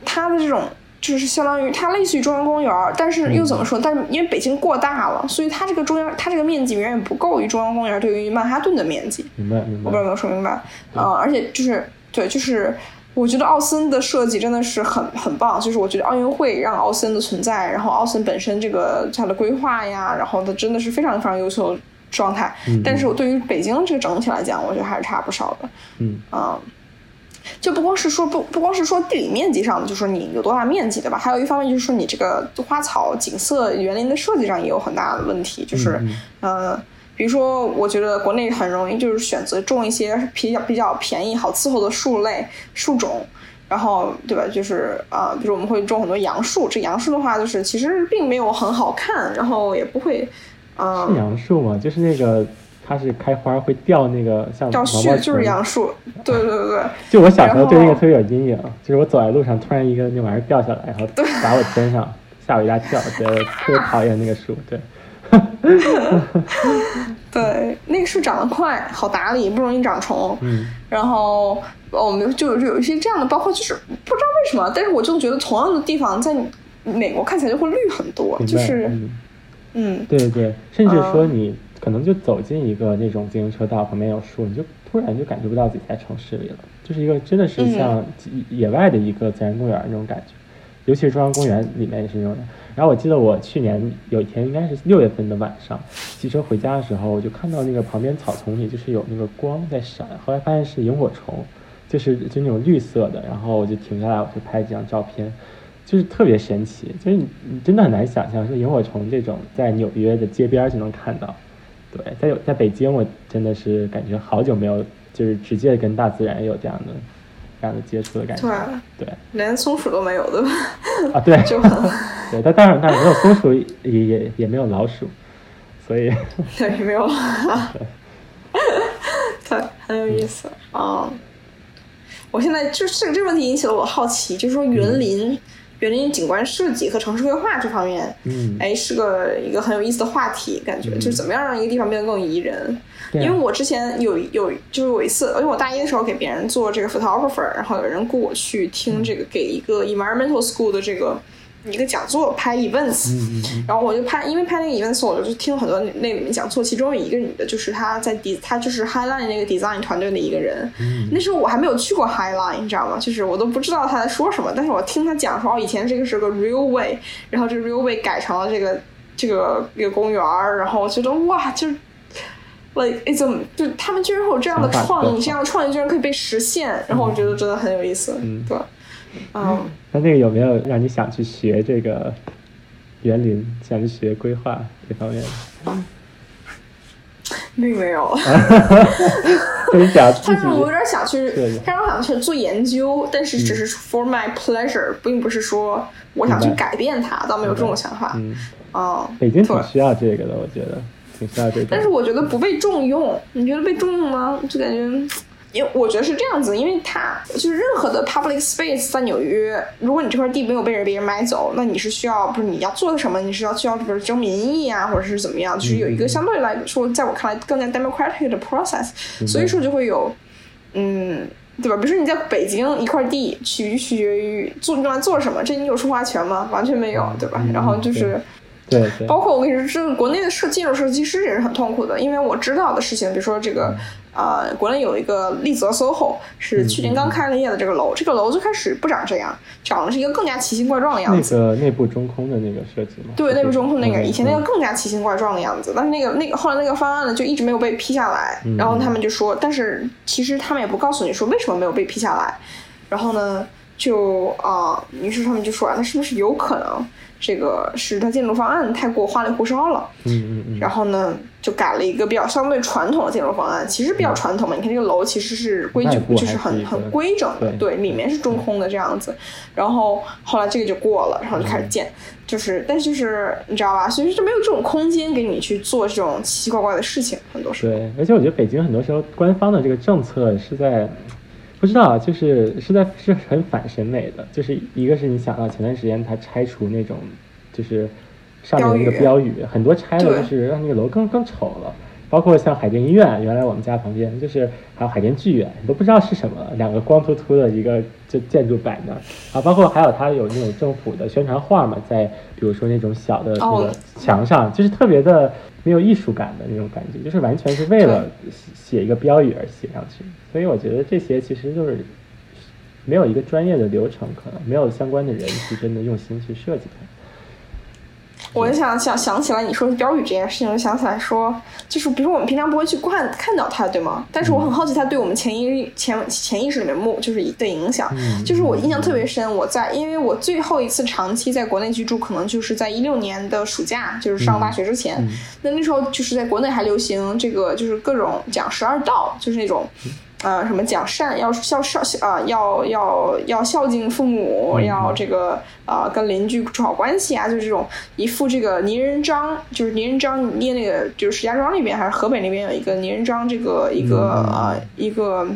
[0.03, 0.63] 它的这种
[0.99, 3.79] 就是相当于它类似于中央公园，但是又怎么说？
[3.79, 9.23] 但是因为北京过大了，所以它这个中央它这个面积远远不够于中央公园对于曼哈顿的面积。
[9.35, 9.85] 明白，明白。
[9.85, 10.59] 我不知道有没有说明白？
[10.95, 12.75] 嗯，而且就是对，就是
[13.13, 15.61] 我觉得奥森的设计真的是很很棒。
[15.61, 21.77] 就是我觉得奥运会让奥森的存在，然后奥森本身这个它的规划呀，然后它真的是非常非常优秀。
[22.15, 25.69] 状态，但是我对于北京这个整体来讲，我觉得还是差不少的。
[25.99, 26.57] 嗯啊，
[27.61, 31.17] 就不光是说不不光是说地理面积上的，就说你有多大面积，对吧？
[31.17, 35.63] 还有一方面就是说你这个花草景色园林的设计上也有很大的问题。
[35.65, 36.01] 就是
[36.41, 36.79] 嗯，
[37.15, 43.25] 比如说，我觉得国内很容易就是选择种一些比较比较便宜、好伺候的树类树种，
[43.69, 44.43] 然后对吧？
[44.51, 50.27] 就是啊，比如我们会种很多杨树，这杨树的话，就是其实并没有很好看，然后也不会。
[50.77, 51.79] 是杨树吗？
[51.81, 52.45] 就是那个，
[52.85, 55.91] 它是开花会掉那个像掉絮，就是杨树。
[56.23, 56.83] 对对对对。
[57.09, 61.07] 就我小时候对那个特别有阴影，就是我走在路上，突然一个那玩意儿掉下来，然后
[61.41, 62.13] 打我身上，
[62.45, 64.55] 吓我一大跳，觉得特别讨厌那个树。
[64.69, 64.79] 对。
[67.31, 70.37] 对，那个树长得快，好打理，不容易长虫。
[70.41, 70.67] 嗯。
[70.89, 76.35] 然后我们就就有一些这样的，包括就是不知道为什么，但是我就觉得同样的地方在
[76.83, 78.87] 美国看起来就会绿很多，就是。
[78.87, 79.09] 嗯，
[80.07, 88.03] 对对对，甚至说你可能就走进一个那种自行车道，旁边有树，你就突然就感觉不到自己在城市里了，就是一个真的是像
[88.49, 90.33] 野外的一个自然公园那种感觉，
[90.85, 92.35] 尤其是中央公园里面也是那种。
[92.75, 101.43] 然后我记得我去年有一天应该是六月份的晚上，骑车回家的时候，我就看到那个旁边草丛里就是有那个光在闪，后来发现是萤火虫，
[101.87, 105.31] 就是就那种绿色的，然后我就停下来，我就拍几张照片。
[105.85, 111.33] 就是特别神奇，就是你你真的很难想象说萤火虫这种在纽约的街边就能看到，
[111.91, 116.93] 对，在有在北京我真的是感觉好久没有就是直接跟大自然有这样的
[117.61, 118.49] 这样的接触的感觉，
[118.97, 120.49] 对，连松鼠都没有对吧？
[121.13, 121.61] 啊对， 就
[122.31, 125.07] 对，但当然当然没有松鼠也也也没有老鼠，
[125.87, 126.11] 所以。
[126.57, 127.07] 对没有，
[129.47, 130.49] 对，很有意思。
[130.71, 131.11] 啊。
[132.31, 135.37] 我现在就是这个这个问题引起了我好奇，就是说园林。
[135.79, 142.77] 园林景观设计和城市规划这方面，嗯，哎，是个一个很有意思的话题，感觉就是怎么样让一个地方变得更宜人。
[143.13, 151.17] 因为我之前有有就是有一次，因为我大一的时候给别人做这个 photographer，然后有人雇我去听这个给一个 environmental school 的这个。
[151.65, 153.11] 一个讲座拍 events，
[153.67, 156.63] 然后我就拍，因为拍那个 events，我就听了很多那里面讲座。
[156.63, 160.71] 其中有一个女的，就是她在 d 她就是 Highline 那个 design 团队的一个人。
[161.11, 162.97] 那时候我还没有去过 Highline，你知道吗？
[162.99, 164.53] 就是我都不知道她在说什么。
[164.55, 166.97] 但是我听她讲说，哦，以前这个是个 railway，
[167.29, 168.79] 然后这个 railway 改成了这个
[169.17, 171.75] 这个一个公园儿，然后我觉得哇，就是
[172.75, 178.57] ，like it's a，就他们居然会有这样的创意，这样的创意居然可以被实现，然后我觉得真的很有意思，嗯对。
[179.33, 182.13] 嗯，那那个有没有让你想去学这个
[183.03, 185.27] 园林，想去学规划这方面的？
[187.55, 188.15] 并 没有。
[189.75, 198.13] 就是我有点想去对，他让我想去做研究，但是只是 for my pleasure，并不是说我想去改变它，倒没有这种想法。
[198.15, 198.33] 嗯，
[198.73, 200.81] 嗯，北京挺需要这个的，我觉得
[201.19, 201.67] 挺需要这个。
[201.69, 204.39] 但是我觉得不被重用，你觉得被重用吗？
[204.47, 204.79] 就感觉，
[205.55, 213.21] 因为我觉得是这样子，因为它就是任何的 public space 在纽约，如果你这块地没有被人别人买走，那你是需要不是你要做什么？
[213.21, 215.57] 你是要需要比如征民意啊，或者是怎么样？
[215.57, 218.89] 就是有一个相对来说，在我看来更加 democratic 的 process，
[219.25, 220.13] 所以说就会有，
[220.73, 221.27] 嗯。
[221.63, 221.77] 对吧？
[221.77, 226.49] 比如说你在北京一块地，取取决于做用来做什么，这你有说话权吗？
[226.51, 227.41] 完全没有，对吧？
[227.41, 228.19] 嗯然后就是，
[228.69, 233.75] 对 对，包括我跟你说，这个国内的设建筑设计师也是很痛苦的，因为我知道的事情，比如说这个，
[234.13, 241.35] 呃，国内有一个丽泽 SOHO 是去年刚开了业的这个楼，这个楼最开始不长这样，长的是一个更加奇形怪状的样子那子。
[241.37, 243.13] 个内部中空的那个设计嘛。
[243.15, 248.41] 对，内部中空那个，嗯以前那个嗯更加奇形怪状的样子，但是那个那个后来那个方案呢，就一直没有被批下来。
[248.45, 252.35] 嗯然后他们就说，但是其实他们也不告诉你说为什么没有被批下来。
[252.89, 253.45] 然后呢，
[253.77, 256.85] 就啊、于是他们就说，那是不是有可能
[257.19, 259.89] 这个是它建筑方案太过花里胡哨了？
[260.03, 264.55] 嗯嗯嗯，然后呢，就改了一个比较相对传统的建筑方案，其实比较传统嘛。
[264.55, 269.15] 你看这个楼其实是规矩就是很很规整的，对对，里面是中空的这样子。
[269.55, 271.91] 然后后来这个就过了，然后就开始建，
[272.27, 277.73] 就是但是就是你知道吧，所以就没有这种空间给你去做这种奇奇怪怪的事情，很多时候。
[277.73, 280.87] 对，而且我觉得北京很多时候官方的这个政策是在，
[281.65, 286.95] 不知道啊，就是是在是很反审美的，就是一个是你想到前段时间他拆除那种
[287.51, 287.89] 就是
[288.43, 291.73] 上面的那个标标语，很多拆了就是让那个楼更更丑了。
[292.07, 299.01] 包括像海淀医院，原来我们家旁边就是还有海淀剧院，你都不知道是什么，两个光秃秃的一个就建筑摆那儿
[299.33, 305.33] 啊，包括还有它有那种政府的宣传画嘛，在比如说那种小的那哦个墙上，就是特别的
[305.65, 310.05] 没有艺术感的那种感觉，就是完全是为了写写一个标语而写上去。
[310.31, 311.79] 所以我觉得这些其实就是
[312.85, 316.85] 没有一个专业的流程，可能没有相关的人去真的用心去设计它。
[318.35, 321.33] 我就想想想起来你说标语这件事情，我就想起来说，
[321.69, 324.05] 就是比如说我们平常不会去看看到它，对吗？
[324.11, 327.89] 但是我很好奇它对我们潜意潜潜意识里面目就是的影响。
[327.95, 334.97] 嗯就是我印象特别深，我在因为我最后一次长期在国内居住，可能就是在一六年的暑假，就是上大学之前。
[334.99, 335.09] 嗯
[335.41, 339.65] 那那时候就是在国内还流行这个，就是各种讲十二道，就是那种。
[340.23, 354.33] 呃，什么讲善要孝孝啊、要要要孝敬父母，嗯要这个呃跟邻居处好关系啊，就是这种一副这个泥人张，就是泥人张捏那个就是石家庄那边还是河北那边有一个泥人张，这个一个嗯。
[354.33, 355.27] 呃一个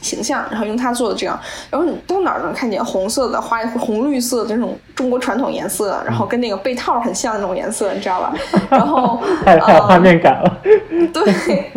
[0.00, 1.38] 形象，然后用它做的这样，
[1.70, 8.34] 然后你到哪儿能看见红色的花红绿色的这种中国传统颜色，然后跟那个被套很像那种颜色，你知道吧？
[8.70, 10.58] 然后 太太有呃画面感了。
[11.12, 11.70] 对，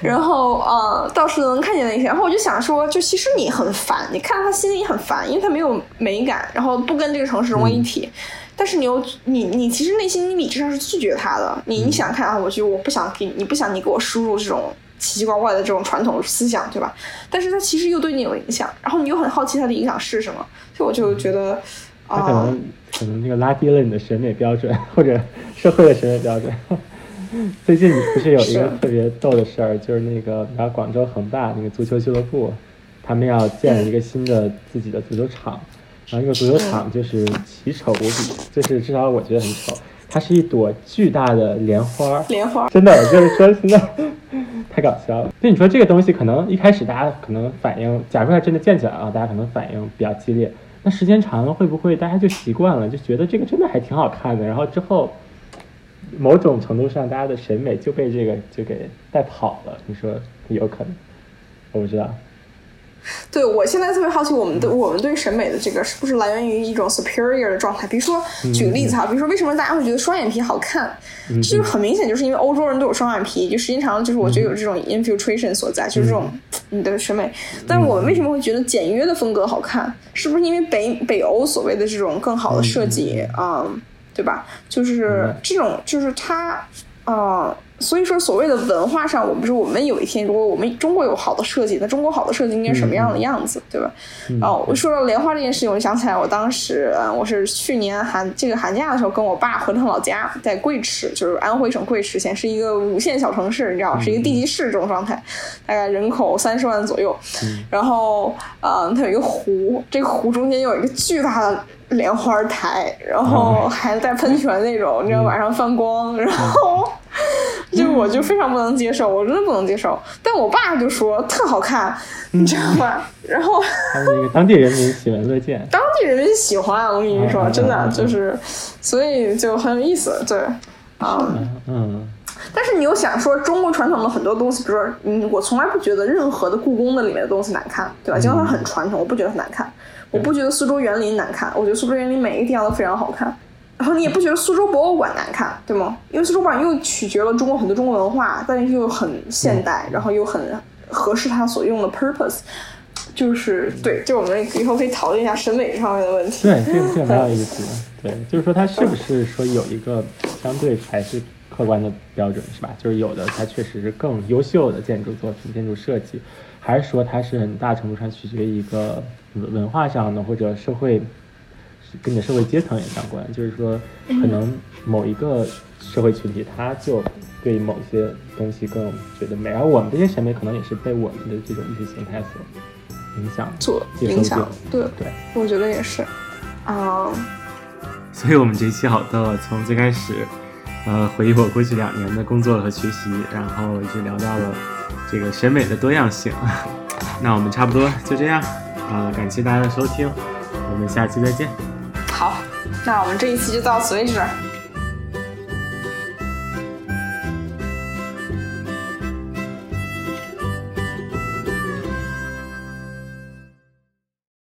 [0.00, 2.04] 然后呃，到处都能看见那些。
[2.04, 8.10] 然后我就想说，就其实你很烦，你看到他心里很烦，因为他没有美感，然后不跟这个城市融为一体。
[8.54, 11.58] 但是你又你你其实内心理智上是拒绝他的。
[11.64, 16.94] 你你想看啊，我就我不想给你不想你给我输入这种奇奇怪怪的这种传统思想，对吧？
[17.28, 21.60] 但是它其实又对你有影响，然后你又很好奇它的影响是什么，所以我就觉得
[22.06, 22.62] 啊、他可能
[22.98, 25.20] 可能那个拉低了你的审美标准，或者
[25.56, 26.54] 社会的审美标准。
[27.66, 32.52] 最近不是有一个特别逗的事儿，就是那个然后广州恒大那个足球俱乐部，
[33.02, 35.58] 他们要建一个新的自己的足球场，
[36.10, 39.74] 然后那个足球场就是奇丑无比，就是至少我觉得很丑，
[40.10, 42.68] 它是一朵巨大的莲花，莲花。
[42.68, 43.80] 真的，就是说现在
[44.74, 45.30] 太搞笑了。
[45.40, 50.50] 就你说这个东西，可能一开始大家可能反应，假如它真的建起来了，大家可能反应比较激烈。
[50.82, 54.46] 那时间长了，会不会大家就习惯了，就觉得这个真的还挺好看的？
[54.46, 55.12] 然后之后，
[56.18, 59.76] 某种程度上，大家的审美就被这个就给带跑了。
[59.86, 60.12] 你说
[60.48, 60.94] 有可能？
[61.72, 62.12] 我不知道。
[63.30, 67.86] 对我现在特别好奇，我们对我们对审美的这个是不是来源于一种 superior 的状态？
[67.86, 68.22] 比如说，
[68.54, 70.96] 举个例子哈，比如说为什么大家会觉得双眼皮好看？
[71.28, 76.30] 这就是很明显，就是因为欧洲人都有双眼皮，就时间长了，就是我觉得有这种 infiltration 所在，就是这种
[76.70, 77.32] 你的审美。
[77.66, 79.92] 但是我们为什么会觉得简约的风格好看？
[80.14, 83.66] 是不是因为北北欧所谓的这种更好的设计啊、
[84.14, 84.46] 对吧？
[84.68, 86.64] 就是这种，就是它。
[87.04, 87.52] 啊、
[87.82, 93.90] 所以说，所谓的文化上，我们是我们有一天，如果我们中国有好的设计，那中国好的设计应该什么样的样子，对吧？
[94.40, 105.20] 哦，我说到莲花这件事情，我就想起来，我当时，嗯，我是去年寒这个寒假的时候，跟我爸回趟老家，在贵池，就是安徽省贵池县，是一个五线小城市，你知道，是一个地级市这种状态，
[105.66, 107.16] 大概人口三十万左右。
[107.68, 116.90] 然后，嗯，它有一个湖，这个湖中间有一个巨大的莲花台，然后还带喷泉那种，你知道，晚上放光，然后。
[117.72, 119.98] 就我就非常不能接受，我真的不能接受。
[120.22, 121.94] 但我爸就说特好看，
[122.32, 123.02] 你知道吗？
[123.26, 123.62] 然后
[123.94, 126.86] 那个当地人民喜闻乐见，当地人民喜欢。
[126.88, 128.38] 我跟你说，真的就是，
[128.82, 130.22] 所以就很有意思。
[130.28, 130.38] 对，
[130.98, 131.26] 啊，
[131.66, 132.06] 嗯。
[132.54, 138.20] 但是你又想说，中国传统的很多东西，比如说，嗯，我从来不觉得任何的故宫的里面的东西难看，对吧？
[138.20, 139.70] 尽管它很传统，我不觉得它难看。
[140.12, 143.36] 我不觉得苏州园林难看，我觉得苏州园林每一个地方都非常好看。
[143.78, 145.96] 然后你也不觉得苏州博物馆难看，对吗？
[146.12, 150.40] 因为苏州博物馆又取决了中国很多中国文化，但是又很现代，然后又很
[150.88, 152.40] 合适它所用的 purpose，
[153.12, 156.46] 就是对，就我们以后可以讨论一下审美上面的问题。
[156.46, 157.68] 对，这个这个 蛮有意思的。
[158.02, 160.04] 对，就是说它是不是说有一个
[160.40, 162.70] 相对才是客观的标准，是吧？
[162.78, 166.20] 就是有的它确实是更优秀的建筑作品、建筑设计，
[166.60, 169.02] 还是说它是很大程度上取决于一个
[169.34, 171.02] 文化上的或者社会。
[172.02, 173.78] 跟你的社会阶层也相关，就是说，
[174.08, 174.50] 可能
[174.86, 175.46] 某一个
[175.78, 177.04] 社会群体，他就
[177.44, 182.40] 对某些东西更觉得美，而我们这些审美可能也是被我们的这种意识形态所
[183.18, 184.48] 影响、所影响。
[184.70, 186.02] 对对，我觉得也是
[186.64, 187.12] 啊。
[188.10, 190.14] 所以我们这一期好的，从最开始，
[190.86, 194.54] 呃，回忆我过去两年的工作和学习，然后一直聊到了
[195.10, 196.32] 这个审美的多样性。
[197.20, 198.42] 那我们差不多就这样
[198.90, 200.10] 啊，感谢大家的收听，
[200.72, 201.48] 我们下期再见。
[202.08, 202.34] 好，
[202.84, 204.20] 那我们这一期就到此为止。